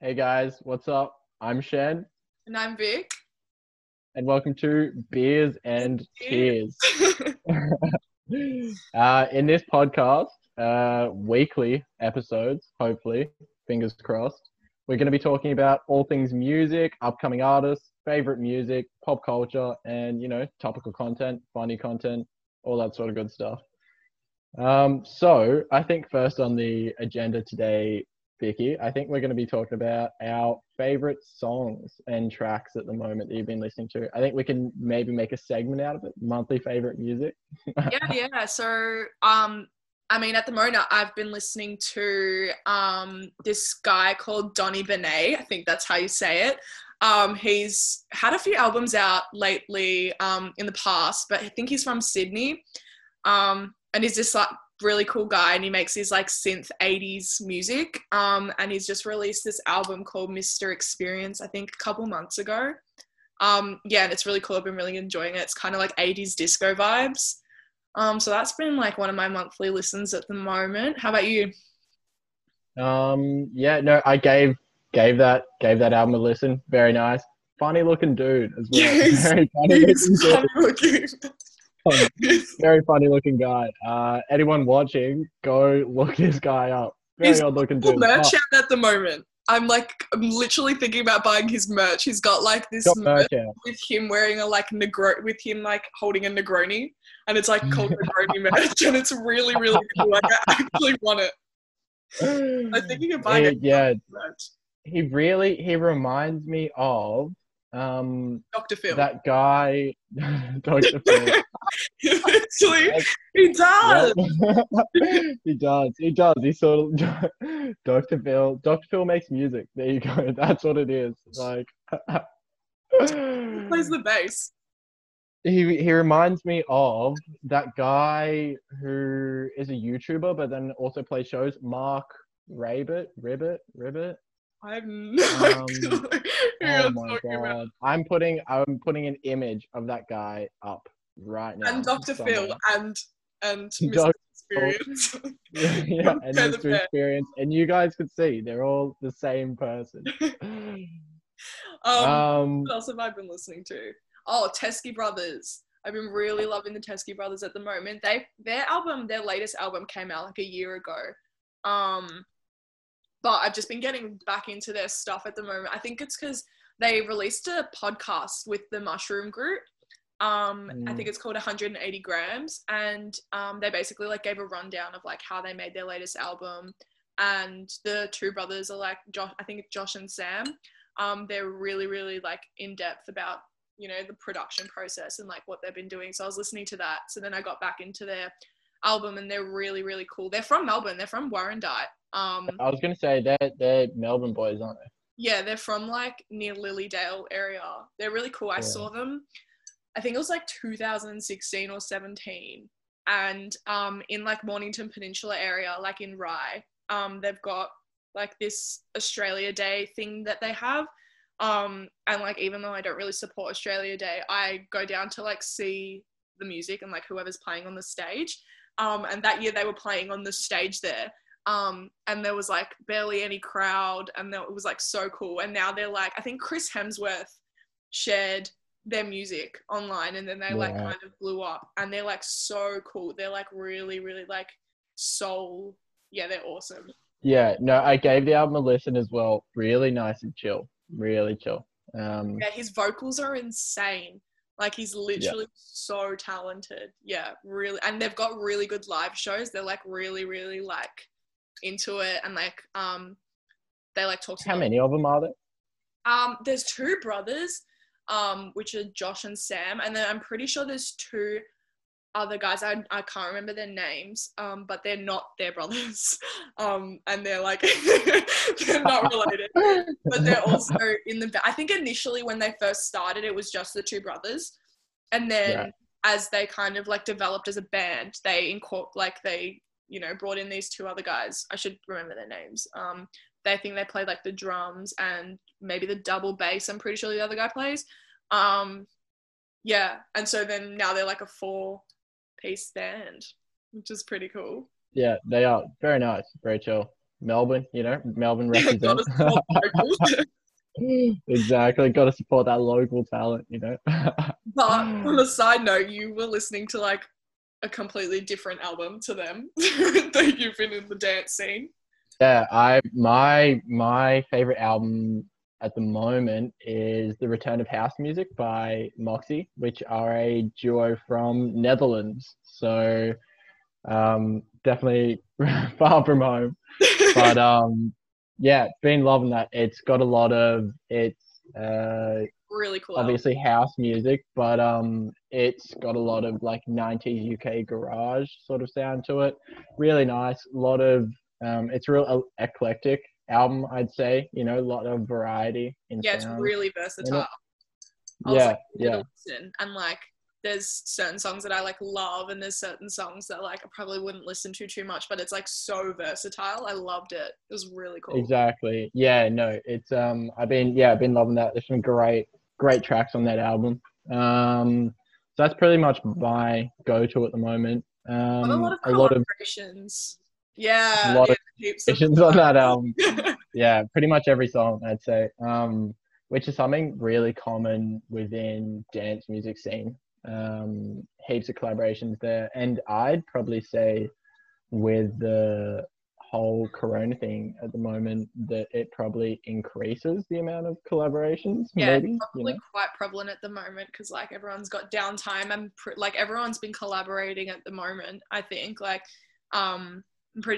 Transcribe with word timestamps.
Hey 0.00 0.14
guys, 0.14 0.58
what's 0.62 0.86
up? 0.88 1.16
I'm 1.40 1.60
Shen, 1.60 2.06
And 2.46 2.56
I'm 2.56 2.76
Vic. 2.76 3.10
and 4.14 4.26
welcome 4.26 4.54
to 4.56 4.92
Beers 5.10 5.56
and 5.64 6.06
Tears. 6.20 6.76
uh, 8.94 9.26
in 9.32 9.46
this 9.46 9.62
podcast, 9.72 10.28
uh, 10.56 11.08
weekly 11.12 11.84
episodes, 12.00 12.72
hopefully, 12.78 13.28
fingers 13.66 13.94
crossed, 14.02 14.50
we're 14.86 14.96
going 14.96 15.06
to 15.06 15.12
be 15.12 15.18
talking 15.18 15.52
about 15.52 15.80
all 15.88 16.04
things 16.04 16.32
music, 16.32 16.92
upcoming 17.02 17.42
artists, 17.42 17.90
favorite 18.04 18.38
music, 18.38 18.86
pop 19.04 19.24
culture, 19.24 19.74
and 19.84 20.22
you 20.22 20.28
know, 20.28 20.46
topical 20.60 20.92
content, 20.92 21.42
funny 21.52 21.76
content, 21.76 22.26
all 22.62 22.78
that 22.78 22.94
sort 22.94 23.08
of 23.08 23.14
good 23.16 23.30
stuff. 23.30 23.60
Um, 24.56 25.02
so 25.04 25.64
I 25.72 25.82
think 25.82 26.08
first 26.10 26.40
on 26.40 26.56
the 26.56 26.94
agenda 27.00 27.42
today, 27.42 28.06
Vicky, 28.40 28.78
I 28.78 28.90
think 28.90 29.08
we're 29.08 29.20
going 29.20 29.30
to 29.30 29.34
be 29.34 29.46
talking 29.46 29.74
about 29.74 30.10
our 30.22 30.60
favorite 30.76 31.18
songs 31.22 32.00
and 32.06 32.30
tracks 32.30 32.76
at 32.76 32.86
the 32.86 32.92
moment 32.92 33.28
that 33.28 33.36
you've 33.36 33.46
been 33.46 33.60
listening 33.60 33.88
to. 33.88 34.08
I 34.14 34.20
think 34.20 34.34
we 34.34 34.44
can 34.44 34.72
maybe 34.78 35.12
make 35.12 35.32
a 35.32 35.36
segment 35.36 35.80
out 35.80 35.96
of 35.96 36.04
it, 36.04 36.12
monthly 36.20 36.58
favorite 36.58 36.98
music. 36.98 37.34
yeah, 37.66 38.12
yeah. 38.12 38.44
So, 38.46 39.04
um, 39.22 39.66
I 40.10 40.18
mean, 40.18 40.34
at 40.34 40.46
the 40.46 40.52
moment, 40.52 40.84
I've 40.90 41.14
been 41.14 41.30
listening 41.30 41.76
to 41.92 42.50
um 42.66 43.30
this 43.44 43.74
guy 43.74 44.14
called 44.14 44.54
Donny 44.54 44.82
Benet. 44.82 45.36
I 45.38 45.42
think 45.42 45.66
that's 45.66 45.86
how 45.86 45.96
you 45.96 46.08
say 46.08 46.48
it. 46.48 46.58
Um, 47.00 47.34
he's 47.34 48.06
had 48.10 48.34
a 48.34 48.38
few 48.38 48.54
albums 48.54 48.94
out 48.94 49.24
lately, 49.32 50.18
um, 50.18 50.52
in 50.58 50.66
the 50.66 50.72
past, 50.72 51.26
but 51.28 51.40
I 51.42 51.48
think 51.48 51.68
he's 51.68 51.84
from 51.84 52.00
Sydney. 52.00 52.64
Um, 53.24 53.74
and 53.94 54.02
he's 54.02 54.16
just 54.16 54.34
like 54.34 54.48
really 54.82 55.04
cool 55.04 55.26
guy 55.26 55.54
and 55.54 55.64
he 55.64 55.70
makes 55.70 55.94
his 55.94 56.10
like 56.10 56.28
synth 56.28 56.70
80s 56.80 57.40
music 57.40 58.00
um 58.12 58.52
and 58.58 58.70
he's 58.70 58.86
just 58.86 59.06
released 59.06 59.44
this 59.44 59.60
album 59.66 60.04
called 60.04 60.30
mr 60.30 60.72
experience 60.72 61.40
i 61.40 61.46
think 61.48 61.70
a 61.70 61.84
couple 61.84 62.06
months 62.06 62.38
ago. 62.38 62.72
Um 63.40 63.80
yeah 63.84 64.04
and 64.04 64.12
it's 64.12 64.26
really 64.26 64.40
cool. 64.40 64.56
I've 64.56 64.64
been 64.64 64.74
really 64.74 64.96
enjoying 64.96 65.36
it. 65.36 65.42
It's 65.42 65.54
kind 65.54 65.74
of 65.74 65.80
like 65.80 65.94
80s 65.96 66.34
disco 66.34 66.74
vibes. 66.74 67.36
Um 67.94 68.18
so 68.18 68.30
that's 68.30 68.52
been 68.52 68.76
like 68.76 68.98
one 68.98 69.10
of 69.10 69.16
my 69.16 69.28
monthly 69.28 69.70
listens 69.70 70.12
at 70.14 70.26
the 70.28 70.34
moment. 70.34 70.98
How 70.98 71.10
about 71.10 71.28
you? 71.28 71.52
Um, 72.78 73.50
yeah, 73.54 73.80
no, 73.80 74.00
I 74.06 74.16
gave 74.16 74.56
gave 74.92 75.18
that 75.18 75.44
gave 75.60 75.78
that 75.80 75.92
album 75.92 76.14
a 76.14 76.18
listen. 76.18 76.62
Very 76.68 76.92
nice, 76.92 77.22
funny 77.58 77.82
looking 77.82 78.14
dude 78.14 78.52
as 78.58 78.68
well. 78.70 78.82
Yes, 78.82 79.22
Very 79.28 79.50
funny 79.54 79.80
looking 79.80 80.16
dude. 80.80 81.14
Very 82.60 82.82
funny 82.82 83.08
looking 83.08 83.36
guy. 83.36 83.70
Uh, 83.86 84.20
anyone 84.30 84.66
watching, 84.66 85.26
go 85.42 85.84
look 85.88 86.16
this 86.16 86.38
guy 86.40 86.70
up. 86.70 86.94
Very 87.18 87.30
He's 87.30 87.40
odd 87.40 87.54
looking 87.54 87.80
dude. 87.80 87.98
merch 87.98 88.26
Oh, 88.34 88.38
out 88.54 88.62
at 88.64 88.68
the 88.68 88.76
moment. 88.76 89.24
I'm 89.50 89.66
like 89.66 89.90
i'm 90.12 90.28
literally 90.28 90.74
thinking 90.74 91.00
about 91.00 91.24
buying 91.24 91.48
his 91.48 91.70
merch. 91.70 92.04
He's 92.04 92.20
got 92.20 92.42
like 92.42 92.68
this 92.70 92.84
got 92.84 92.98
merch 92.98 93.26
with 93.64 93.80
him 93.88 94.08
wearing 94.08 94.40
a 94.40 94.46
like 94.46 94.68
negro 94.68 95.22
with 95.24 95.38
him 95.42 95.62
like 95.62 95.84
holding 95.98 96.26
a 96.26 96.30
negroni 96.30 96.90
and 97.26 97.38
it's 97.38 97.48
like 97.48 97.62
called 97.70 97.90
negroni 98.02 98.42
merch 98.42 98.82
and 98.82 98.94
it's 98.94 99.10
really 99.10 99.56
really 99.56 99.80
cool. 99.98 100.10
Like 100.10 100.22
i 100.48 100.52
actually 100.52 100.96
want 101.00 101.20
it. 101.20 101.32
I'm 102.74 102.82
thinking 102.88 103.12
of 103.14 103.22
buying 103.22 103.44
it 103.46 103.58
yeah, 103.62 103.94
merch. 104.10 104.50
He 104.84 105.02
really 105.02 105.56
he 105.56 105.76
reminds 105.76 106.46
me 106.46 106.70
of 106.76 107.32
um 107.74 108.42
dr 108.52 108.76
phil 108.76 108.96
that 108.96 109.22
guy 109.24 109.92
Dr. 110.62 111.00
Phil. 111.00 111.26
Like, 111.26 111.44
he 113.34 113.52
does 113.52 114.14
he 115.44 115.54
does. 115.54 115.92
He 115.98 116.10
does. 116.10 116.34
He 116.40 116.52
sort 116.52 117.00
of 117.00 117.30
Dr. 117.84 118.18
Phil. 118.20 118.56
Dr. 118.64 118.86
Phil 118.90 119.04
makes 119.04 119.30
music. 119.30 119.66
There 119.76 119.90
you 119.90 120.00
go. 120.00 120.32
That's 120.34 120.64
what 120.64 120.78
it 120.78 120.88
is. 120.88 121.14
Like 121.36 121.68
he 123.00 123.06
plays 123.68 123.90
the 123.90 124.00
bass 124.02 124.52
he 125.44 125.76
he 125.76 125.92
reminds 125.92 126.44
me 126.44 126.64
of 126.68 127.16
that 127.44 127.66
guy 127.76 128.56
who 128.80 129.48
is 129.56 129.70
a 129.70 129.72
YouTuber 129.72 130.36
but 130.36 130.50
then 130.50 130.72
also 130.78 131.02
plays 131.02 131.28
shows. 131.28 131.58
Marc 131.62 132.06
Rebillet. 132.50 133.06
Ribbit. 133.20 133.58
Ribbit. 133.76 134.16
I 134.64 134.74
have 134.74 134.84
no 134.86 135.24
Um, 135.44 135.66
Oh 136.62 136.90
my 136.90 137.08
talking 137.08 137.34
about 137.34 137.56
god. 137.56 137.68
I'm 137.82 138.04
putting 138.04 138.40
I'm 138.48 138.80
putting 138.84 139.06
an 139.06 139.16
image 139.24 139.68
of 139.74 139.86
that 139.86 140.04
guy 140.08 140.48
up 140.62 140.88
right 141.24 141.56
now. 141.58 141.68
and 141.74 141.84
dr 141.84 142.14
phil 142.14 142.54
and 142.74 142.96
and 143.42 143.70
mr 143.70 143.92
Dr. 143.92 144.12
experience 144.32 145.16
yeah, 145.52 146.14
and 146.24 146.36
Mr. 146.36 146.74
Experience, 146.74 147.26
and 147.36 147.52
you 147.52 147.66
guys 147.66 147.94
could 147.94 148.10
see 148.10 148.40
they're 148.40 148.64
all 148.64 148.96
the 149.02 149.10
same 149.12 149.54
person. 149.56 150.02
um 151.84 152.04
um, 152.04 152.62
What 152.62 152.72
else 152.72 152.86
have 152.88 152.98
I 152.98 153.10
been 153.10 153.28
listening 153.28 153.62
to? 153.68 153.92
Oh, 154.26 154.50
Teskey 154.58 154.94
Brothers. 154.94 155.62
I've 155.84 155.92
been 155.94 156.08
really 156.08 156.44
loving 156.46 156.74
the 156.74 156.80
Teskey 156.80 157.16
Brothers 157.16 157.42
at 157.42 157.52
the 157.54 157.60
moment. 157.60 158.00
They 158.02 158.26
their 158.38 158.64
album, 158.68 159.06
their 159.06 159.22
latest 159.22 159.54
album 159.56 159.86
came 159.86 160.10
out 160.10 160.26
like 160.26 160.38
a 160.38 160.44
year 160.44 160.76
ago. 160.76 160.96
Um 161.64 162.24
but 163.22 163.38
I've 163.42 163.54
just 163.54 163.68
been 163.68 163.80
getting 163.80 164.18
back 164.26 164.48
into 164.48 164.72
their 164.72 164.88
stuff 164.88 165.22
at 165.26 165.34
the 165.36 165.42
moment. 165.42 165.68
I 165.72 165.78
think 165.78 166.00
it's 166.00 166.16
because 166.16 166.44
they 166.78 167.00
released 167.02 167.48
a 167.48 167.68
podcast 167.74 168.46
with 168.46 168.62
the 168.70 168.80
Mushroom 168.80 169.30
Group. 169.30 169.62
Um, 170.20 170.70
I 170.86 170.92
Mm. 170.92 170.96
think 170.96 171.08
it's 171.08 171.18
called 171.18 171.36
180 171.36 172.00
Grams, 172.00 172.62
and 172.68 173.14
um, 173.32 173.60
they 173.60 173.70
basically 173.70 174.08
like 174.08 174.22
gave 174.22 174.38
a 174.38 174.46
rundown 174.46 174.94
of 174.94 175.02
like 175.04 175.20
how 175.22 175.40
they 175.40 175.54
made 175.54 175.74
their 175.74 175.84
latest 175.86 176.16
album. 176.16 176.74
And 177.18 177.68
the 177.84 178.08
two 178.12 178.32
brothers 178.32 178.70
are 178.70 178.78
like 178.78 178.98
Josh, 179.12 179.32
I 179.40 179.44
think 179.44 179.60
it's 179.60 179.72
Josh 179.72 179.94
and 179.96 180.10
Sam 180.10 180.44
um, 180.98 181.26
they're 181.28 181.50
really 181.50 181.86
really 181.86 182.20
like 182.20 182.40
in 182.58 182.74
depth 182.74 183.08
about 183.08 183.38
you 183.76 183.88
know 183.88 184.02
the 184.06 184.14
production 184.14 184.66
process 184.66 185.18
and 185.18 185.28
like 185.28 185.42
what 185.46 185.60
they've 185.62 185.74
been 185.74 185.88
doing 185.88 186.12
so 186.12 186.24
i 186.24 186.26
was 186.26 186.36
listening 186.36 186.66
to 186.66 186.76
that 186.76 186.98
so 187.08 187.20
then 187.20 187.32
i 187.32 187.40
got 187.40 187.60
back 187.60 187.76
into 187.80 188.04
their 188.04 188.32
album 188.84 189.18
and 189.18 189.30
they're 189.30 189.44
really 189.52 189.82
really 189.82 190.06
cool 190.14 190.28
they're 190.28 190.42
from 190.42 190.66
melbourne 190.66 190.98
they're 190.98 191.06
from 191.06 191.30
warrandyte 191.30 191.86
um 192.12 192.48
I 192.60 192.70
was 192.70 192.80
gonna 192.80 192.96
say 192.96 193.20
they're 193.22 193.50
they're 193.58 193.88
Melbourne 193.94 194.32
boys, 194.32 194.60
aren't 194.60 194.78
they? 194.78 194.90
yeah 195.20 195.42
they're 195.42 195.56
from 195.56 195.88
like 195.88 196.24
near 196.30 196.54
lilydale 196.54 197.24
area. 197.32 197.62
They're 197.98 198.12
really 198.12 198.30
cool. 198.30 198.50
I 198.50 198.56
Yeah. 198.56 198.62
saw 198.62 198.88
them 198.90 199.24
i 199.96 200.00
think 200.00 200.14
it 200.14 200.18
was 200.18 200.28
like 200.28 200.46
2016 200.46 201.70
or 201.70 201.80
17 201.80 202.68
and 203.08 203.56
um 203.66 204.02
in 204.10 204.22
like 204.22 204.44
mornington 204.44 204.88
peninsula 204.90 205.36
area 205.36 205.74
like 205.80 206.00
in 206.02 206.16
rye 206.16 206.62
um 206.90 207.20
they've 207.22 207.40
got 207.42 207.70
like 208.14 208.38
this 208.38 208.82
australia 208.96 209.50
day 209.52 209.86
thing 209.96 210.22
that 210.24 210.40
they 210.40 210.52
have. 210.52 210.86
Um 211.40 211.88
and 212.06 212.20
like 212.20 212.38
even 212.38 212.60
though 212.62 212.72
i 212.72 212.80
don't 212.82 212.96
really 212.96 213.12
support 213.12 213.50
australia 213.50 213.96
day 213.96 214.20
i 214.28 214.60
go 214.70 214.84
down 214.84 215.08
to 215.10 215.22
like 215.22 215.42
see 215.42 216.02
the 216.38 216.46
music 216.46 216.82
and 216.82 216.92
like 216.92 217.04
whoever's 217.08 217.38
playing 217.38 217.66
on 217.66 217.74
the 217.74 217.82
stage. 217.82 218.38
Um 218.76 219.04
and 219.10 219.22
that 219.22 219.42
year 219.42 219.52
they 219.52 219.64
were 219.64 219.72
playing 219.86 220.10
on 220.10 220.22
the 220.22 220.32
stage 220.32 220.80
there 220.80 221.10
um 221.48 221.90
and 222.06 222.24
there 222.24 222.36
was 222.36 222.48
like 222.48 222.68
barely 222.86 223.22
any 223.22 223.38
crowd 223.38 224.10
and 224.16 224.32
there, 224.32 224.42
it 224.42 224.54
was 224.54 224.64
like 224.64 224.80
so 224.80 225.08
cool. 225.08 225.40
And 225.40 225.52
now 225.52 225.72
they're 225.72 225.88
like 225.88 226.12
i 226.16 226.20
think 226.20 226.40
chris 226.40 226.70
hemsworth 226.70 227.32
shared 227.90 228.48
their 228.88 229.04
music 229.04 229.58
online 229.70 230.16
and 230.16 230.26
then 230.26 230.38
they 230.38 230.54
like 230.54 230.74
kind 230.74 230.96
of 231.04 231.18
blew 231.20 231.42
up. 231.42 231.68
And 231.76 231.92
they're 231.92 232.04
like 232.04 232.22
so 232.24 232.80
cool. 232.90 233.14
They're 233.16 233.28
like 233.30 233.46
really 233.52 234.00
really 234.00 234.24
like 234.28 234.48
soul. 234.96 235.76
Yeah 236.10 236.26
they're 236.26 236.44
awesome. 236.46 236.86
Yeah, 237.22 237.56
no, 237.60 237.82
I 237.82 237.96
gave 237.96 238.24
the 238.24 238.34
album 238.34 238.56
a 238.56 238.60
listen 238.60 238.96
as 238.96 239.08
well. 239.10 239.44
Really 239.56 239.90
nice 239.90 240.22
and 240.22 240.34
chill. 240.36 240.68
Really 240.96 241.36
chill. 241.36 241.66
Um, 241.98 242.38
yeah 242.40 242.50
his 242.50 242.70
vocals 242.70 243.18
are 243.18 243.36
insane. 243.36 244.20
Like 244.58 244.74
he's 244.74 244.94
literally 244.94 245.46
so 245.54 246.14
talented. 246.16 246.90
Yeah 247.04 247.30
really 247.44 247.78
and 247.84 248.00
they've 248.00 248.14
got 248.14 248.40
really 248.40 248.66
good 248.66 248.88
live 248.88 249.16
shows. 249.16 249.50
They're 249.50 249.62
like 249.62 249.80
really 249.84 250.24
really 250.24 250.60
like 250.60 251.08
into 251.62 251.98
it 251.98 252.20
and 252.24 252.34
like 252.34 252.62
um 252.74 253.16
they 253.94 254.04
like 254.04 254.20
talk 254.20 254.38
to 254.38 254.48
how 254.48 254.54
the- 254.54 254.60
many 254.60 254.78
of 254.78 254.90
them 254.90 255.04
are 255.06 255.20
there? 255.20 255.30
Um, 256.06 256.36
there's 256.44 256.64
two 256.64 256.96
brothers, 257.02 257.62
um, 258.08 258.52
which 258.54 258.74
are 258.74 258.84
Josh 258.94 259.24
and 259.24 259.38
Sam, 259.38 259.80
and 259.84 259.94
then 259.94 260.06
I'm 260.08 260.20
pretty 260.20 260.46
sure 260.46 260.64
there's 260.64 260.92
two 260.92 261.40
other 262.14 262.38
guys. 262.38 262.62
I, 262.62 262.82
I 262.90 263.02
can't 263.02 263.28
remember 263.28 263.52
their 263.52 263.66
names, 263.66 264.30
um, 264.38 264.64
but 264.66 264.80
they're 264.82 264.96
not 264.96 265.24
their 265.38 265.52
brothers, 265.52 266.16
um, 266.58 267.00
and 267.06 267.26
they're 267.26 267.42
like 267.42 267.60
they're 268.66 268.82
not 268.82 269.12
related, 269.12 269.50
but 270.04 270.24
they're 270.24 270.42
also 270.46 270.76
in 271.06 271.18
the. 271.18 271.40
I 271.44 271.52
think 271.52 271.70
initially 271.70 272.22
when 272.22 272.38
they 272.38 272.54
first 272.60 272.82
started, 272.86 273.24
it 273.24 273.34
was 273.34 273.50
just 273.50 273.74
the 273.74 273.82
two 273.82 274.00
brothers, 274.00 274.52
and 275.12 275.30
then 275.30 275.58
Right. 275.58 275.72
as 276.04 276.28
they 276.30 276.46
kind 276.46 276.76
of 276.78 276.86
like 276.86 277.04
developed 277.04 277.48
as 277.48 277.56
a 277.58 277.62
band, 277.62 278.14
they 278.24 278.52
incorp 278.58 278.88
like 278.94 279.20
they 279.22 279.60
you 279.88 280.00
know 280.00 280.14
brought 280.14 280.38
in 280.38 280.48
these 280.48 280.68
two 280.68 280.86
other 280.86 281.02
guys. 281.02 281.46
I 281.50 281.56
should 281.56 281.78
remember 281.88 282.14
their 282.14 282.28
names. 282.28 282.66
Um, 282.74 283.08
they 283.44 283.56
think 283.56 283.74
they 283.74 283.84
play 283.84 284.04
like 284.04 284.22
the 284.22 284.32
drums 284.32 284.92
and 284.98 285.38
maybe 285.60 285.86
the 285.86 285.96
double 285.96 286.34
bass. 286.34 286.68
I'm 286.68 286.78
pretty 286.78 286.96
sure 286.96 287.10
the 287.10 287.24
other 287.24 287.36
guy 287.36 287.48
plays. 287.48 287.84
Um, 288.30 288.86
yeah, 289.64 289.96
and 290.14 290.28
so 290.28 290.44
then 290.44 290.76
now 290.76 290.92
they're 290.92 291.04
like 291.04 291.20
a 291.20 291.26
four 291.26 291.82
piece 292.40 292.70
band, 292.74 293.24
which 293.72 293.90
is 293.90 294.02
pretty 294.02 294.28
cool. 294.28 294.68
Yeah, 294.92 295.16
they 295.26 295.44
are 295.44 295.64
very 295.80 295.98
nice, 295.98 296.24
very 296.42 296.58
chill. 296.58 296.90
Melbourne, 297.20 297.66
you 297.72 297.82
know, 297.82 298.00
Melbourne 298.04 298.50
Gotta 298.52 298.66
represent. 298.66 299.00
support 299.00 299.44
local. 299.50 300.24
exactly. 301.28 301.90
Got 301.90 302.04
to 302.06 302.12
support 302.12 302.46
that 302.46 302.60
local 302.60 303.04
talent, 303.04 303.46
you 303.48 303.58
know. 303.58 303.76
but 303.86 304.24
on 304.70 305.18
a 305.18 305.26
side 305.26 305.64
note, 305.64 305.88
you 305.88 306.14
were 306.14 306.26
listening 306.26 306.66
to 306.68 306.80
like 306.80 307.06
a 307.62 307.68
completely 307.68 308.20
different 308.20 308.60
album 308.60 309.00
to 309.00 309.14
them 309.14 309.50
that 309.56 310.36
you've 310.38 310.56
been 310.56 310.72
in 310.72 310.88
the 310.88 310.94
dance 310.94 311.32
scene. 311.32 311.70
yeah, 312.20 312.46
I 312.50 312.80
my 312.94 313.60
my 313.66 314.24
favorite 314.30 314.58
album 314.58 315.24
at 315.60 315.74
the 315.74 315.80
moment 315.80 316.54
is 316.60 317.16
The 317.18 317.28
Return 317.28 317.60
of 317.60 317.66
House 317.66 317.94
Music 317.98 318.34
by 318.36 318.90
Moxie, 318.96 319.48
which 319.56 319.82
are 319.88 320.16
a 320.16 320.42
duo 320.60 320.96
from 321.06 321.60
Netherlands. 321.60 322.36
So 322.42 323.12
um, 323.88 324.42
definitely 324.64 325.22
far 325.78 326.04
from 326.04 326.20
home. 326.20 326.56
But 327.14 327.38
um, 327.38 327.92
yeah, 328.38 328.68
been 328.82 329.02
loving 329.02 329.30
that. 329.30 329.48
It's 329.52 329.80
got 329.80 330.00
a 330.00 330.04
lot 330.04 330.32
of 330.32 330.70
it's 330.90 331.40
uh, 331.58 332.20
really 332.50 332.80
cool. 332.80 332.96
obviously 332.96 333.34
house 333.34 333.72
music, 333.78 334.24
but 334.36 334.60
um, 334.60 335.10
it's 335.30 335.74
got 335.82 335.96
a 335.96 336.00
lot 336.00 336.24
of 336.24 336.42
like 336.42 336.62
90s 336.68 337.32
UK 337.34 337.66
garage 337.66 338.28
sort 338.46 338.62
of 338.62 338.70
sound 338.70 339.04
to 339.06 339.20
it. 339.20 339.36
Really 339.76 340.04
nice. 340.04 340.38
A 340.54 340.58
lot 340.58 340.80
of 340.80 341.08
um, 341.44 341.70
it's 341.70 341.88
real 341.88 342.24
eclectic 342.38 343.00
album, 343.30 343.66
I'd 343.72 343.92
say. 343.92 344.28
You 344.32 344.44
know, 344.44 344.58
a 344.58 344.60
lot 344.60 344.86
of 344.86 345.06
variety 345.06 345.76
in 345.90 346.00
Yeah, 346.02 346.14
it's 346.14 346.26
really 346.26 346.72
versatile. 346.76 347.26
I 348.26 348.32
was 348.32 348.38
yeah, 348.38 348.46
like, 348.46 348.58
yeah, 348.76 349.02
listen, 349.26 349.52
and 349.60 349.74
like 349.74 350.00
there's 350.42 350.82
certain 350.86 351.18
songs 351.18 351.42
that 351.42 351.52
I 351.52 351.60
like 351.60 351.76
love, 351.80 352.30
and 352.30 352.42
there's 352.42 352.56
certain 352.56 352.88
songs 352.88 353.26
that 353.28 353.42
like 353.42 353.60
I 353.64 353.68
probably 353.72 354.00
wouldn't 354.00 354.26
listen 354.26 354.52
to 354.54 354.66
too 354.66 354.84
much, 354.84 355.08
but 355.08 355.20
it's 355.20 355.32
like 355.32 355.46
so 355.46 355.92
versatile. 355.92 356.66
I 356.66 356.72
loved 356.72 357.12
it. 357.12 357.32
It 357.50 357.52
was 357.52 357.70
really 357.72 358.00
cool. 358.00 358.18
exactly. 358.18 358.90
Yeah, 358.94 359.28
no, 359.28 359.58
it's 359.64 359.92
um, 359.92 360.30
I've 360.36 360.48
been 360.48 360.76
yeah, 360.76 360.92
I've 360.92 361.00
been 361.00 361.14
loving 361.14 361.36
that. 361.36 361.52
There's 361.54 361.66
some 361.66 361.80
great, 361.80 362.26
great 362.58 362.82
tracks 362.82 363.14
on 363.14 363.24
that 363.24 363.38
album. 363.38 363.80
Um, 364.10 364.94
so 365.38 365.44
that's 365.44 365.54
pretty 365.54 365.76
much 365.76 366.00
my 366.04 366.68
go-to 366.84 367.24
at 367.24 367.30
the 367.30 367.38
moment. 367.38 367.84
Um, 368.08 368.50
a 368.50 368.56
lot 368.56 368.72
of 368.72 368.78
a 368.84 368.90
lot 368.90 369.12
collaborations. 369.12 370.16
Yeah, 370.56 371.14
lot 371.16 371.30
of 371.30 371.36
yeah, 371.56 371.70
heaps 371.70 371.86
of 371.86 371.96
collaborations 371.96 372.26
on 372.26 372.36
that 372.36 372.56
album. 372.66 372.94
yeah, 373.54 373.84
pretty 373.92 374.08
much 374.08 374.24
every 374.26 374.48
song 374.48 374.80
I'd 374.84 375.00
say. 375.00 375.28
Um, 375.40 375.94
which 376.26 376.48
is 376.48 376.56
something 376.56 376.98
really 376.98 377.32
common 377.32 378.02
within 378.10 378.84
dance 378.92 379.28
music 379.28 379.58
scene. 379.58 379.94
Um, 380.24 381.06
heaps 381.28 381.48
of 381.48 381.54
collaborations 381.54 382.18
there, 382.18 382.50
and 382.56 382.80
I'd 382.88 383.24
probably 383.28 383.60
say 383.60 384.08
with 384.72 385.16
the 385.20 385.86
whole 386.30 386.68
Corona 386.68 387.14
thing 387.14 387.54
at 387.62 387.72
the 387.72 387.78
moment 387.78 388.28
that 388.48 388.68
it 388.72 388.90
probably 388.92 389.40
increases 389.44 390.26
the 390.28 390.38
amount 390.38 390.66
of 390.66 390.76
collaborations. 390.90 391.66
yeah, 391.74 391.94
maybe 391.98 392.08
it's 392.08 392.14
you 392.14 392.18
probably 392.32 392.52
know? 392.52 392.58
quite 392.72 392.88
prevalent 392.96 393.30
at 393.30 393.40
the 393.42 393.48
moment 393.48 393.88
because 393.90 394.10
like 394.10 394.32
everyone's 394.32 394.68
got 394.68 394.90
downtime 394.90 395.50
and 395.50 395.74
pr- 395.76 395.92
like 395.96 396.14
everyone's 396.16 396.58
been 396.58 396.72
collaborating 396.72 397.48
at 397.48 397.64
the 397.64 397.70
moment. 397.70 398.22
I 398.30 398.42
think 398.42 398.80
like 398.80 399.02
um 399.52 400.04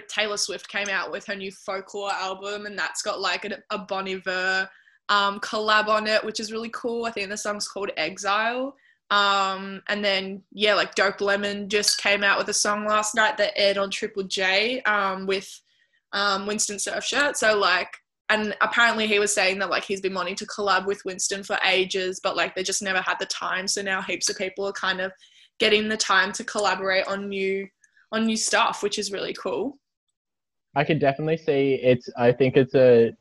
Taylor 0.08 0.36
Swift 0.36 0.68
came 0.68 0.88
out 0.88 1.10
with 1.10 1.24
her 1.26 1.36
new 1.36 1.52
folklore 1.52 2.12
album 2.12 2.66
and 2.66 2.78
that's 2.78 3.02
got 3.02 3.20
like 3.20 3.44
a, 3.44 3.58
a 3.70 3.78
Bon 3.78 4.08
Iver 4.08 4.68
um, 5.08 5.40
collab 5.40 5.88
on 5.88 6.06
it, 6.06 6.24
which 6.24 6.40
is 6.40 6.52
really 6.52 6.70
cool. 6.72 7.04
I 7.04 7.10
think 7.10 7.28
the 7.28 7.36
song's 7.36 7.68
called 7.68 7.90
Exile. 7.96 8.74
Um, 9.10 9.82
and 9.88 10.04
then 10.04 10.42
yeah, 10.52 10.74
like 10.74 10.94
Dope 10.94 11.20
Lemon 11.20 11.68
just 11.68 11.98
came 11.98 12.22
out 12.22 12.38
with 12.38 12.48
a 12.48 12.54
song 12.54 12.86
last 12.86 13.14
night 13.14 13.36
that 13.38 13.52
aired 13.56 13.78
on 13.78 13.90
Triple 13.90 14.22
J 14.22 14.82
um, 14.82 15.26
with 15.26 15.48
um, 16.12 16.46
Winston 16.46 16.76
Surfshirt. 16.76 17.36
So 17.36 17.58
like 17.58 17.96
and 18.30 18.56
apparently 18.60 19.08
he 19.08 19.18
was 19.18 19.34
saying 19.34 19.58
that 19.58 19.70
like 19.70 19.84
he's 19.84 20.00
been 20.00 20.14
wanting 20.14 20.36
to 20.36 20.46
collab 20.46 20.86
with 20.86 21.04
Winston 21.04 21.42
for 21.42 21.58
ages, 21.66 22.20
but 22.22 22.36
like 22.36 22.54
they 22.54 22.62
just 22.62 22.80
never 22.80 23.00
had 23.00 23.18
the 23.18 23.26
time. 23.26 23.66
So 23.66 23.82
now 23.82 24.00
heaps 24.00 24.28
of 24.30 24.38
people 24.38 24.64
are 24.66 24.72
kind 24.72 25.00
of 25.00 25.12
getting 25.58 25.88
the 25.88 25.96
time 25.96 26.30
to 26.32 26.44
collaborate 26.44 27.06
on 27.08 27.28
new 27.28 27.66
on 28.12 28.26
new 28.26 28.36
stuff, 28.36 28.82
which 28.82 28.98
is 28.98 29.12
really 29.12 29.34
cool. 29.34 29.78
I 30.76 30.84
can 30.84 31.00
definitely 31.00 31.36
see 31.36 31.80
it's. 31.82 32.08
I 32.16 32.30
think 32.30 32.56
it's 32.56 32.74
a. 32.76 33.12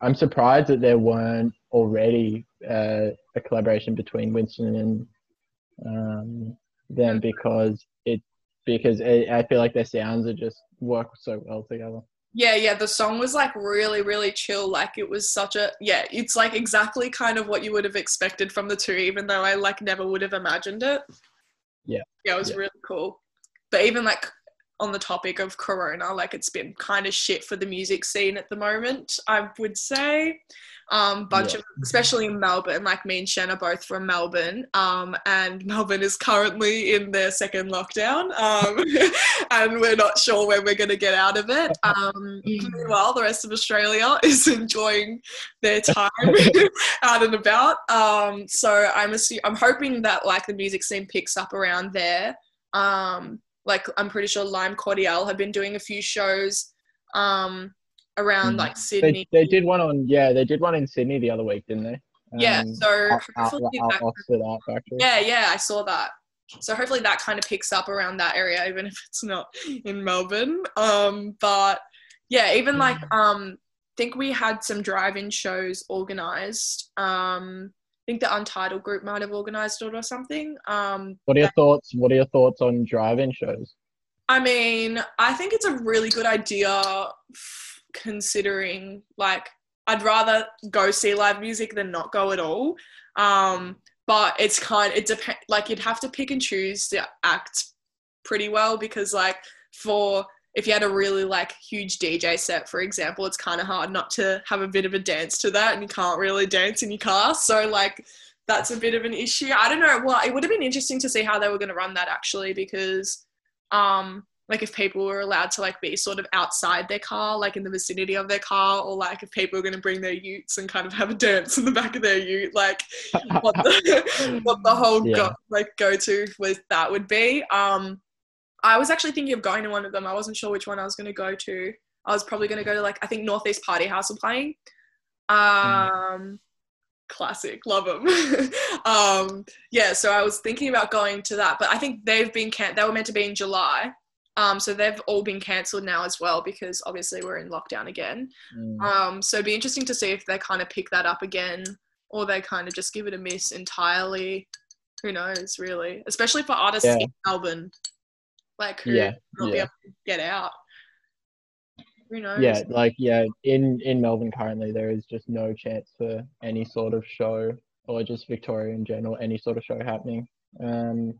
I'm 0.00 0.14
surprised 0.14 0.68
that 0.68 0.80
there 0.80 0.98
weren't 0.98 1.52
already 1.72 2.46
uh, 2.68 3.10
a 3.34 3.40
collaboration 3.44 3.96
between 3.96 4.32
Winston 4.32 4.76
and 4.76 5.06
um, 5.86 6.56
them 6.90 7.20
because 7.20 7.84
it 8.04 8.20
because 8.66 9.00
it, 9.00 9.28
I 9.28 9.42
feel 9.44 9.58
like 9.58 9.74
their 9.74 9.84
sounds 9.84 10.26
are 10.26 10.34
just 10.34 10.56
work 10.80 11.10
so 11.16 11.42
well 11.44 11.66
together. 11.70 12.00
Yeah, 12.34 12.54
yeah, 12.54 12.74
the 12.74 12.88
song 12.88 13.18
was 13.18 13.34
like 13.34 13.54
really, 13.54 14.00
really 14.00 14.32
chill. 14.32 14.68
Like 14.68 14.96
it 14.96 15.08
was 15.08 15.30
such 15.30 15.54
a 15.56 15.72
yeah, 15.80 16.04
it's 16.10 16.34
like 16.36 16.54
exactly 16.54 17.10
kind 17.10 17.38
of 17.38 17.46
what 17.46 17.62
you 17.62 17.72
would 17.72 17.84
have 17.84 17.96
expected 17.96 18.52
from 18.52 18.68
the 18.68 18.76
two, 18.76 18.92
even 18.94 19.26
though 19.26 19.42
I 19.42 19.54
like 19.54 19.82
never 19.82 20.06
would 20.06 20.22
have 20.22 20.32
imagined 20.32 20.82
it. 20.82 21.02
Yeah. 21.84 22.00
Yeah, 22.24 22.34
it 22.36 22.38
was 22.38 22.50
Yeah. 22.50 22.56
really 22.56 22.70
cool. 22.86 23.20
But 23.70 23.84
even 23.84 24.04
like 24.04 24.26
on 24.80 24.92
the 24.92 24.98
topic 24.98 25.38
of 25.40 25.56
Corona, 25.58 26.12
like 26.14 26.32
it's 26.34 26.50
been 26.50 26.74
kind 26.74 27.06
of 27.06 27.14
shit 27.14 27.44
for 27.44 27.56
the 27.56 27.66
music 27.66 28.04
scene 28.04 28.36
at 28.36 28.48
the 28.48 28.56
moment, 28.56 29.18
I 29.28 29.48
would 29.58 29.76
say. 29.76 30.40
Um, 30.92 31.24
bunch 31.26 31.54
Yeah. 31.54 31.60
of 31.60 31.64
especially 31.82 32.26
in 32.26 32.38
Melbourne, 32.38 32.84
like 32.84 33.04
me 33.06 33.18
and 33.20 33.28
Shen 33.28 33.50
are 33.50 33.56
both 33.56 33.82
from 33.82 34.04
Melbourne. 34.06 34.66
Um, 34.74 35.16
and 35.24 35.64
Melbourne 35.64 36.02
is 36.02 36.18
currently 36.18 36.94
in 36.94 37.10
their 37.10 37.30
second 37.30 37.72
lockdown. 37.72 38.30
Um, 38.38 38.84
and 39.50 39.80
we're 39.80 39.96
not 39.96 40.18
sure 40.18 40.46
when 40.46 40.64
we're 40.64 40.74
gonna 40.74 40.96
get 40.96 41.14
out 41.14 41.36
of 41.38 41.48
it. 41.50 41.72
Um, 41.82 42.42
meanwhile, 42.44 43.12
the 43.14 43.22
rest 43.22 43.44
of 43.44 43.52
Australia 43.52 44.18
is 44.22 44.46
enjoying 44.46 45.20
their 45.62 45.80
time 45.80 46.10
out 47.02 47.22
and 47.22 47.34
about. 47.34 47.76
Um, 47.90 48.46
so 48.48 48.90
I'm 48.94 49.10
assu- 49.12 49.40
I'm 49.44 49.56
hoping 49.56 50.02
that 50.02 50.26
like 50.26 50.46
the 50.46 50.54
music 50.54 50.84
scene 50.84 51.06
picks 51.06 51.36
up 51.36 51.52
around 51.52 51.92
there. 51.92 52.36
Um, 52.74 53.40
like 53.64 53.86
I'm 53.96 54.08
pretty 54.10 54.26
sure 54.28 54.44
Lime 54.44 54.74
Cordiale 54.74 55.24
have 55.26 55.36
been 55.38 55.52
doing 55.52 55.76
a 55.76 55.80
few 55.80 56.02
shows 56.02 56.72
um, 57.14 57.72
around 58.18 58.54
Mm. 58.54 58.58
like 58.58 58.76
Sydney. 58.76 59.26
they 59.32 59.44
did 59.46 59.64
one 59.64 59.80
on 59.80 60.06
yeah 60.08 60.32
they 60.32 60.44
did 60.44 60.60
one 60.60 60.74
in 60.74 60.86
Sydney 60.86 61.18
the 61.18 61.30
other 61.30 61.44
week 61.44 61.64
didn't 61.66 61.84
they? 61.84 62.00
yeah, 62.38 62.60
Um, 62.60 62.74
so 62.74 62.88
Art- 63.10 63.22
hopefully 63.36 63.80
Art- 63.82 64.60
that, 64.66 64.82
yeah, 64.98 65.18
yeah, 65.20 65.46
I 65.50 65.56
saw 65.58 65.82
that. 65.84 66.10
So 66.60 66.74
hopefully 66.74 67.00
that 67.00 67.18
kind 67.18 67.38
of 67.38 67.44
picks 67.46 67.72
up 67.72 67.88
around 67.90 68.16
that 68.18 68.36
area, 68.36 68.66
even 68.68 68.86
if 68.90 68.94
it's 69.08 69.22
not 69.22 69.46
in 69.84 70.02
Melbourne. 70.02 70.62
Um, 70.78 71.36
but 71.40 71.80
yeah, 72.30 72.54
even 72.54 72.78
like 72.78 72.96
um, 73.14 73.56
I 73.58 73.94
think 73.98 74.16
we 74.16 74.32
had 74.32 74.64
some 74.64 74.80
drive-in 74.80 75.28
shows 75.28 75.84
organized. 75.90 76.90
Um, 76.96 77.70
I 77.74 78.12
think 78.12 78.20
the 78.22 78.34
Untitled 78.34 78.82
group 78.82 79.04
might 79.04 79.20
have 79.22 79.32
organized 79.32 79.82
it 79.82 79.94
or 79.94 80.02
something. 80.02 80.56
Um, 80.66 81.18
What 81.26 81.36
are 81.36 81.40
your 81.40 81.50
thoughts? 81.50 81.90
What 81.94 82.10
are 82.12 82.16
your 82.16 82.26
thoughts 82.26 82.62
on 82.62 82.84
drive-in 82.86 83.32
shows? 83.32 83.74
I 84.28 84.40
mean, 84.40 85.04
I 85.18 85.34
think 85.34 85.52
it's 85.52 85.66
a 85.66 85.76
really 85.76 86.08
good 86.08 86.24
idea 86.26 86.82
considering 87.92 89.02
like 89.16 89.48
I'd 89.86 90.02
rather 90.02 90.46
go 90.70 90.90
see 90.90 91.14
live 91.14 91.40
music 91.40 91.74
than 91.74 91.90
not 91.90 92.12
go 92.12 92.32
at 92.32 92.40
all. 92.40 92.76
Um, 93.16 93.76
but 94.06 94.34
it's 94.38 94.58
kind 94.58 94.92
it 94.94 95.06
depends 95.06 95.40
like 95.48 95.68
you'd 95.68 95.78
have 95.78 96.00
to 96.00 96.08
pick 96.08 96.30
and 96.30 96.40
choose 96.40 96.88
to 96.88 97.06
act 97.22 97.66
pretty 98.24 98.48
well 98.48 98.76
because 98.76 99.12
like 99.12 99.36
for 99.72 100.24
if 100.54 100.66
you 100.66 100.72
had 100.72 100.82
a 100.82 100.88
really 100.88 101.24
like 101.24 101.52
huge 101.52 101.98
DJ 101.98 102.38
set, 102.38 102.68
for 102.68 102.80
example, 102.80 103.24
it's 103.24 103.36
kind 103.36 103.60
of 103.60 103.66
hard 103.66 103.90
not 103.90 104.10
to 104.10 104.42
have 104.46 104.60
a 104.60 104.68
bit 104.68 104.84
of 104.84 104.92
a 104.92 104.98
dance 104.98 105.38
to 105.38 105.50
that, 105.50 105.72
and 105.72 105.82
you 105.82 105.88
can't 105.88 106.18
really 106.18 106.46
dance 106.46 106.82
in 106.82 106.90
your 106.90 106.98
car. 106.98 107.34
So 107.34 107.66
like 107.68 108.04
that's 108.46 108.70
a 108.70 108.76
bit 108.76 108.94
of 108.94 109.04
an 109.04 109.14
issue. 109.14 109.48
I 109.56 109.68
don't 109.68 109.80
know. 109.80 110.02
Well, 110.04 110.20
it 110.24 110.34
would 110.34 110.42
have 110.42 110.50
been 110.50 110.62
interesting 110.62 110.98
to 111.00 111.08
see 111.08 111.22
how 111.22 111.38
they 111.38 111.48
were 111.48 111.58
going 111.58 111.68
to 111.68 111.74
run 111.74 111.94
that 111.94 112.08
actually, 112.08 112.52
because 112.52 113.24
um, 113.70 114.26
like 114.48 114.62
if 114.62 114.74
people 114.74 115.06
were 115.06 115.20
allowed 115.20 115.50
to 115.52 115.60
like 115.60 115.80
be 115.80 115.96
sort 115.96 116.18
of 116.18 116.26
outside 116.32 116.88
their 116.88 116.98
car, 116.98 117.38
like 117.38 117.56
in 117.56 117.62
the 117.62 117.70
vicinity 117.70 118.14
of 118.16 118.28
their 118.28 118.40
car, 118.40 118.82
or 118.82 118.96
like 118.96 119.22
if 119.22 119.30
people 119.30 119.58
were 119.58 119.62
going 119.62 119.74
to 119.74 119.80
bring 119.80 120.00
their 120.00 120.12
utes 120.12 120.58
and 120.58 120.68
kind 120.68 120.86
of 120.86 120.92
have 120.92 121.10
a 121.10 121.14
dance 121.14 121.58
in 121.58 121.64
the 121.64 121.70
back 121.70 121.96
of 121.96 122.02
their 122.02 122.18
ute, 122.18 122.54
like 122.54 122.82
what 123.40 123.54
the, 123.54 124.40
what 124.42 124.58
the 124.64 124.74
whole 124.74 125.06
Yeah. 125.06 125.16
go, 125.16 125.30
like 125.50 125.68
go 125.78 125.96
to 125.96 126.26
with 126.38 126.60
that 126.70 126.90
would 126.90 127.06
be. 127.08 127.44
Um, 127.50 128.00
I 128.64 128.78
was 128.78 128.90
actually 128.90 129.12
thinking 129.12 129.34
of 129.34 129.42
going 129.42 129.64
to 129.64 129.70
one 129.70 129.84
of 129.84 129.92
them. 129.92 130.06
I 130.06 130.12
wasn't 130.12 130.36
sure 130.36 130.50
which 130.50 130.66
one 130.66 130.78
I 130.78 130.84
was 130.84 130.94
going 130.96 131.06
to 131.06 131.12
go 131.12 131.34
to. 131.34 131.72
I 132.04 132.12
was 132.12 132.24
probably 132.24 132.48
going 132.48 132.58
to 132.58 132.64
go 132.64 132.74
to 132.74 132.82
like 132.82 132.98
I 133.02 133.06
think 133.06 133.22
Northeast 133.22 133.62
Party 133.64 133.86
House 133.86 134.10
were 134.10 134.16
playing. 134.20 134.54
Um, 135.28 136.38
classic, 137.08 137.60
love 137.66 137.84
them. 137.84 138.06
um, 138.84 139.44
yeah, 139.70 139.92
so 139.92 140.12
I 140.12 140.22
was 140.22 140.38
thinking 140.40 140.68
about 140.68 140.90
going 140.90 141.22
to 141.22 141.36
that, 141.36 141.58
but 141.58 141.72
I 141.72 141.78
think 141.78 142.04
they've 142.04 142.32
been 142.32 142.50
can- 142.50 142.74
they 142.74 142.84
were 142.84 142.92
meant 142.92 143.06
to 143.06 143.12
be 143.12 143.24
in 143.24 143.34
July. 143.34 143.92
Um, 144.36 144.58
so 144.58 144.72
they've 144.72 145.00
all 145.06 145.22
been 145.22 145.40
cancelled 145.40 145.84
now 145.84 146.04
as 146.04 146.18
well 146.18 146.40
because 146.42 146.82
obviously 146.86 147.20
we're 147.22 147.38
in 147.38 147.50
lockdown 147.50 147.88
again. 147.88 148.30
Mm. 148.56 148.80
Um, 148.80 149.22
so 149.22 149.36
it'd 149.36 149.44
be 149.46 149.54
interesting 149.54 149.84
to 149.84 149.94
see 149.94 150.10
if 150.10 150.24
they 150.24 150.38
kind 150.38 150.62
of 150.62 150.70
pick 150.70 150.88
that 150.90 151.04
up 151.04 151.20
again 151.22 151.64
or 152.08 152.24
they 152.24 152.40
kind 152.40 152.66
of 152.66 152.74
just 152.74 152.94
give 152.94 153.06
it 153.06 153.14
a 153.14 153.18
miss 153.18 153.52
entirely. 153.52 154.48
Who 155.02 155.12
knows, 155.12 155.58
really? 155.58 156.02
Especially 156.06 156.42
for 156.42 156.52
artists 156.52 156.86
Yeah. 156.86 156.98
in 157.00 157.12
Melbourne, 157.26 157.70
like 158.58 158.80
who 158.80 158.92
Yeah, 158.92 159.12
not 159.38 159.52
be 159.52 159.58
able 159.58 159.68
to 159.84 159.92
get 160.06 160.20
out. 160.20 160.52
Who 162.10 162.20
knows? 162.20 162.40
yeah, 162.42 162.62
like 162.68 162.94
yeah, 162.98 163.24
in 163.44 163.80
in 163.80 164.00
Melbourne 164.00 164.30
currently 164.30 164.70
there 164.70 164.90
is 164.90 165.04
just 165.06 165.28
no 165.30 165.54
chance 165.54 165.90
for 165.96 166.22
any 166.42 166.64
sort 166.64 166.92
of 166.94 167.06
show 167.06 167.56
or 167.88 168.02
just 168.02 168.28
Victoria 168.28 168.74
in 168.74 168.84
general, 168.84 169.16
any 169.20 169.38
sort 169.38 169.56
of 169.56 169.64
show 169.64 169.78
happening. 169.82 170.28
Um, 170.60 171.18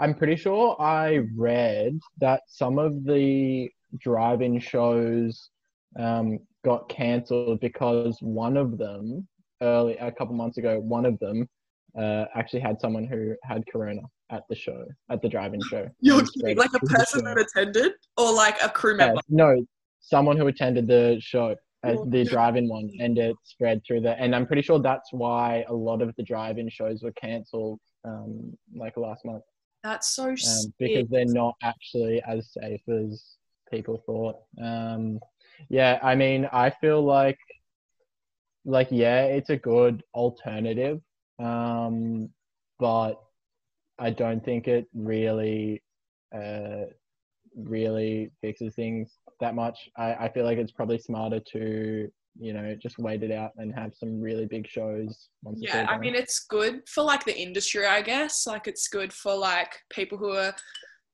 I'm 0.00 0.14
pretty 0.14 0.36
sure 0.36 0.80
I 0.80 1.20
read 1.36 1.98
that 2.20 2.42
some 2.48 2.78
of 2.78 3.04
the 3.04 3.70
drive-in 3.98 4.58
shows 4.58 5.50
um, 5.98 6.40
got 6.64 6.88
cancelled 6.88 7.60
because 7.60 8.18
one 8.20 8.56
of 8.56 8.76
them 8.76 9.26
early 9.62 9.96
a 9.98 10.10
couple 10.10 10.34
months 10.34 10.58
ago, 10.58 10.80
one 10.80 11.06
of 11.06 11.18
them 11.20 11.48
uh, 11.96 12.24
actually 12.34 12.60
had 12.60 12.80
someone 12.80 13.04
who 13.04 13.34
had 13.44 13.62
corona 13.70 14.02
at 14.30 14.42
the 14.48 14.56
show, 14.56 14.84
at 15.10 15.22
the 15.22 15.28
drive-in 15.28 15.60
show. 15.70 15.88
You're 16.00 16.24
kidding. 16.24 16.56
Like 16.56 16.72
a 16.72 16.76
it 16.76 16.80
to 16.80 16.86
the 16.86 16.94
person 16.94 17.24
that 17.24 17.38
attended, 17.38 17.92
or 18.16 18.32
like 18.32 18.60
a 18.62 18.68
crew 18.68 18.96
Yeah, 18.98 19.06
member. 19.06 19.20
no, 19.28 19.64
someone 20.00 20.36
who 20.36 20.48
attended 20.48 20.88
the 20.88 21.18
show, 21.20 21.54
uh, 21.84 21.96
the 22.08 22.24
drive-in 22.24 22.68
one, 22.68 22.90
and 22.98 23.16
it 23.16 23.36
spread 23.44 23.80
through 23.86 24.00
the. 24.00 24.18
And 24.20 24.34
I'm 24.34 24.46
pretty 24.46 24.62
sure 24.62 24.80
that's 24.80 25.12
why 25.12 25.64
a 25.68 25.74
lot 25.74 26.02
of 26.02 26.12
the 26.16 26.24
drive-in 26.24 26.68
shows 26.68 27.04
were 27.04 27.12
cancelled, 27.12 27.78
um, 28.04 28.56
like 28.74 28.96
last 28.96 29.24
month, 29.24 29.44
That's 29.84 30.08
so 30.08 30.30
um, 30.30 30.74
because 30.78 31.06
they're 31.10 31.26
not 31.26 31.56
actually 31.62 32.22
as 32.26 32.50
safe 32.52 32.80
as 32.88 33.36
people 33.70 34.02
thought. 34.06 34.36
Um, 34.60 35.20
yeah, 35.68 35.98
I 36.02 36.14
mean, 36.14 36.48
I 36.50 36.70
feel 36.70 37.04
like, 37.04 37.38
like, 38.64 38.88
yeah, 38.90 39.24
it's 39.24 39.50
a 39.50 39.58
good 39.58 40.02
alternative, 40.14 41.02
um, 41.38 42.30
but 42.78 43.16
I 43.98 44.08
don't 44.08 44.42
think 44.42 44.68
it 44.68 44.86
really, 44.94 45.82
uh, 46.34 46.86
really 47.54 48.32
fixes 48.40 48.74
things 48.74 49.12
that 49.40 49.54
much. 49.54 49.90
I, 49.98 50.14
I 50.14 50.28
feel 50.30 50.44
like 50.44 50.56
it's 50.56 50.72
probably 50.72 50.98
smarter 50.98 51.40
to, 51.52 52.10
you 52.38 52.52
know, 52.52 52.74
just 52.74 52.98
wait 52.98 53.22
it 53.22 53.30
out 53.30 53.52
and 53.56 53.74
have 53.74 53.92
some 53.94 54.20
really 54.20 54.46
big 54.46 54.66
shows. 54.66 55.28
Yeah, 55.56 55.86
I 55.88 55.98
mean 55.98 56.14
it's 56.14 56.40
good 56.40 56.80
for 56.88 57.04
like 57.04 57.24
the 57.24 57.36
industry, 57.38 57.86
I 57.86 58.02
guess. 58.02 58.46
Like 58.46 58.66
it's 58.66 58.88
good 58.88 59.12
for 59.12 59.34
like 59.36 59.72
people 59.90 60.18
who 60.18 60.30
are, 60.32 60.54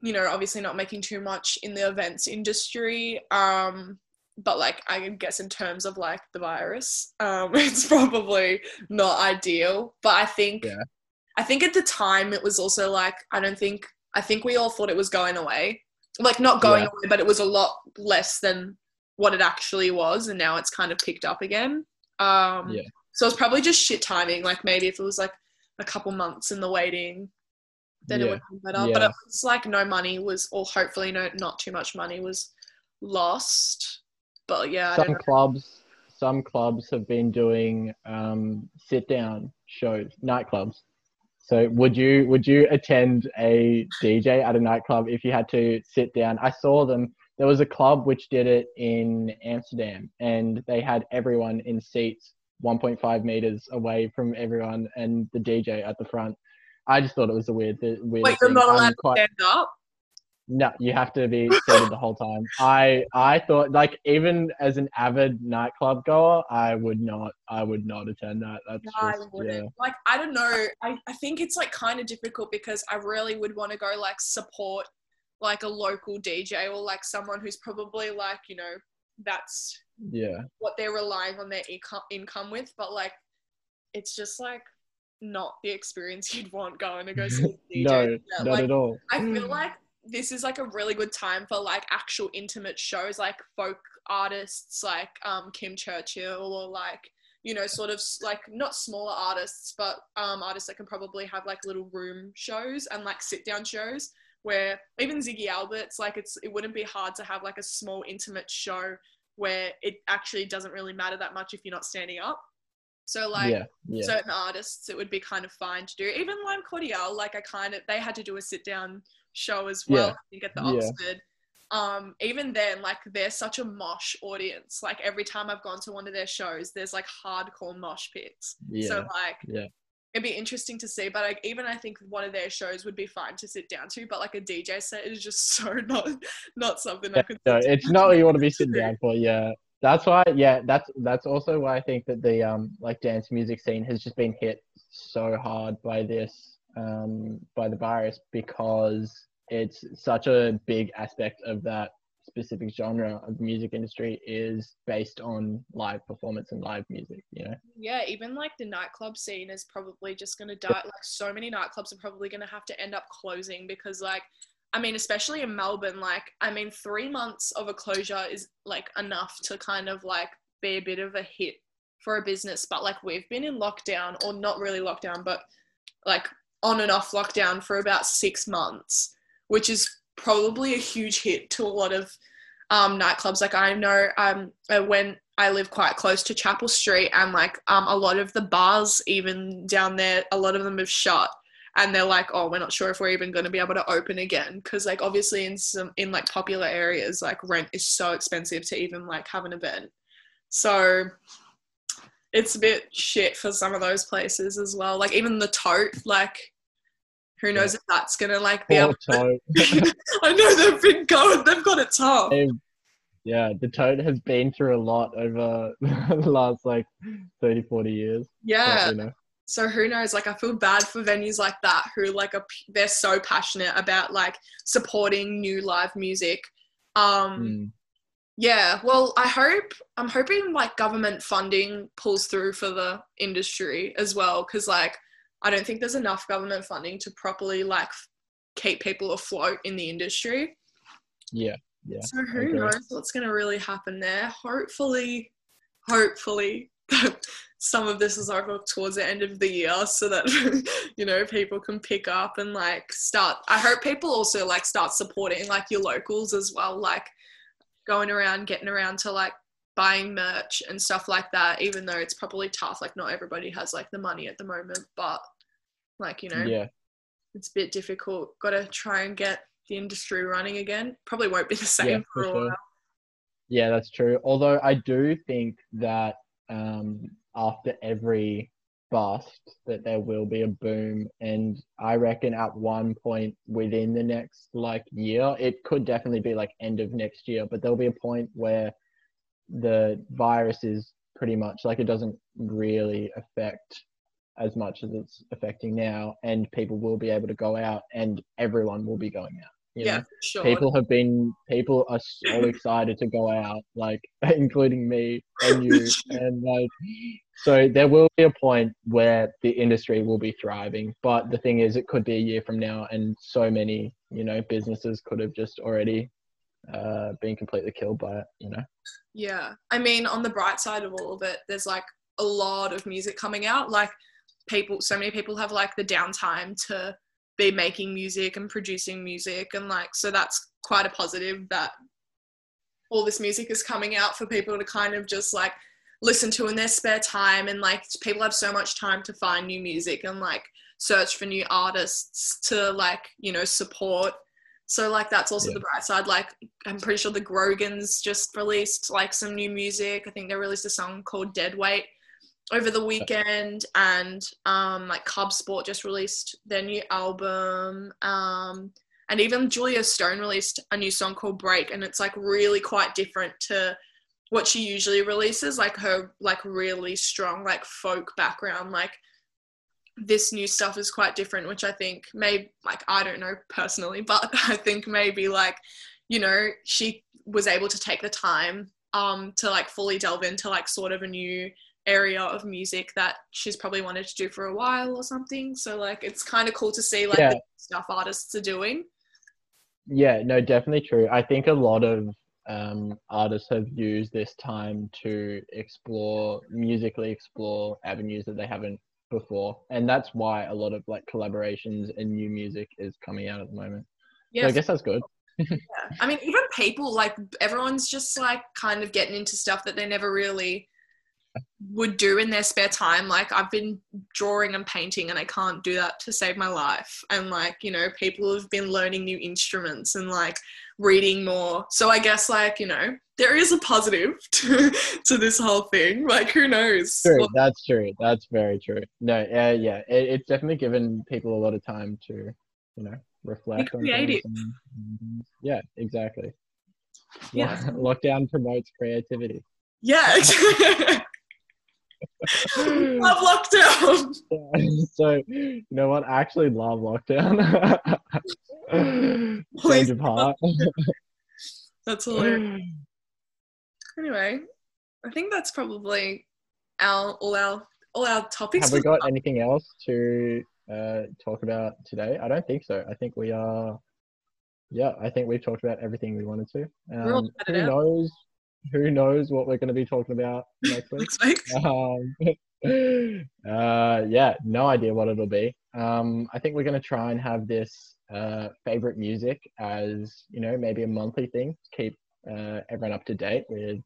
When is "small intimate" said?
107.63-108.51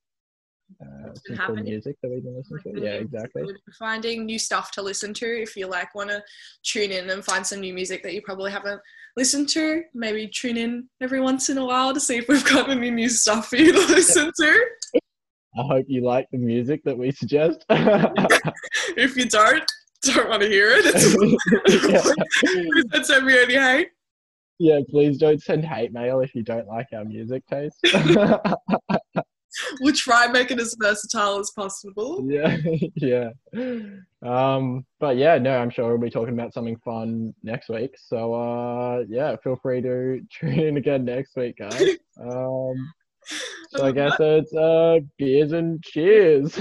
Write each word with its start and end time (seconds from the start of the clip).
Uh, 0.80 1.06
some 1.14 1.14
cool 1.26 1.37
happening. 1.37 1.64
music 1.64 1.96
that 2.02 2.10
we've 2.10 2.22
been 2.22 2.37
listening 2.37 2.74
to. 2.74 2.80
Oh 2.80 2.84
yeah, 2.84 2.92
exactly. 3.00 3.42
Finding 3.78 4.24
new 4.26 4.38
stuff 4.38 4.70
to 4.72 4.82
listen 4.82 5.12
to 5.14 5.42
if 5.42 5.56
you 5.56 5.66
like 5.66 5.94
want 5.94 6.10
to 6.10 6.22
tune 6.62 6.90
in 6.90 7.10
and 7.10 7.24
find 7.24 7.46
some 7.46 7.60
new 7.60 7.72
music 7.74 8.02
that 8.02 8.14
you 8.14 8.22
probably 8.22 8.50
haven't 8.50 8.80
listened 9.16 9.48
to. 9.50 9.82
Maybe 9.94 10.28
tune 10.28 10.56
in 10.56 10.88
every 11.00 11.20
once 11.20 11.48
in 11.50 11.58
a 11.58 11.64
while 11.64 11.94
to 11.94 12.00
see 12.00 12.16
if 12.18 12.28
we've 12.28 12.44
got 12.44 12.70
any 12.70 12.90
new 12.90 13.08
stuff 13.08 13.48
for 13.48 13.56
you 13.56 13.72
to 13.72 13.78
listen 13.78 14.30
to. 14.40 14.64
I 15.56 15.62
hope 15.62 15.87
you 15.88 16.02
like 16.02 16.26
the 16.32 16.38
music 16.38 16.82
that 16.84 16.96
we 16.98 17.10
suggest. 17.12 17.64
If 18.96 19.16
you 19.16 19.26
don't, 19.26 19.64
don't 20.02 20.28
want 20.28 20.42
to 20.42 20.48
hear 20.48 20.68
it. 20.70 20.84
It's, 20.87 21.14
don't 22.90 23.06
send 23.06 23.26
me 23.26 23.38
any 23.38 23.54
hate. 23.54 23.88
yeah, 24.58 24.80
please 24.90 25.18
don't 25.18 25.40
send 25.42 25.64
hate 25.64 25.92
mail 25.92 26.20
if 26.20 26.34
you 26.34 26.42
don't 26.42 26.66
like 26.66 26.87
our 26.92 27.04
music 27.04 27.42
taste. 27.46 27.78
We'll 29.80 29.94
try 29.94 30.24
and 30.24 30.32
make 30.32 30.50
it 30.50 30.60
as 30.60 30.74
versatile 30.80 31.38
as 31.38 31.50
possible. 31.50 32.24
yeah, 32.28 32.56
yeah. 32.96 33.30
Um, 34.22 34.84
but 35.00 35.16
yeah, 35.16 35.38
no, 35.38 35.56
I'm 35.56 35.70
sure 35.70 35.88
we'll 35.88 35.98
be 35.98 36.10
talking 36.10 36.34
about 36.34 36.52
something 36.54 36.76
fun 36.84 37.34
next 37.42 37.68
week. 37.68 37.94
So 37.98 38.34
uh, 38.34 39.04
yeah, 39.08 39.36
feel 39.42 39.56
free 39.62 39.80
to 39.82 40.20
tune 40.40 40.60
in 40.60 40.76
again 40.76 41.04
next 41.04 41.36
week, 41.36 41.56
guys. 41.58 41.82
Um, 42.20 42.92
So 43.70 43.86
I 43.86 43.92
guess 43.92 44.14
it's 44.20 44.54
uh 44.54 44.98
beers 45.18 45.52
and 45.52 45.82
cheers. 45.82 46.58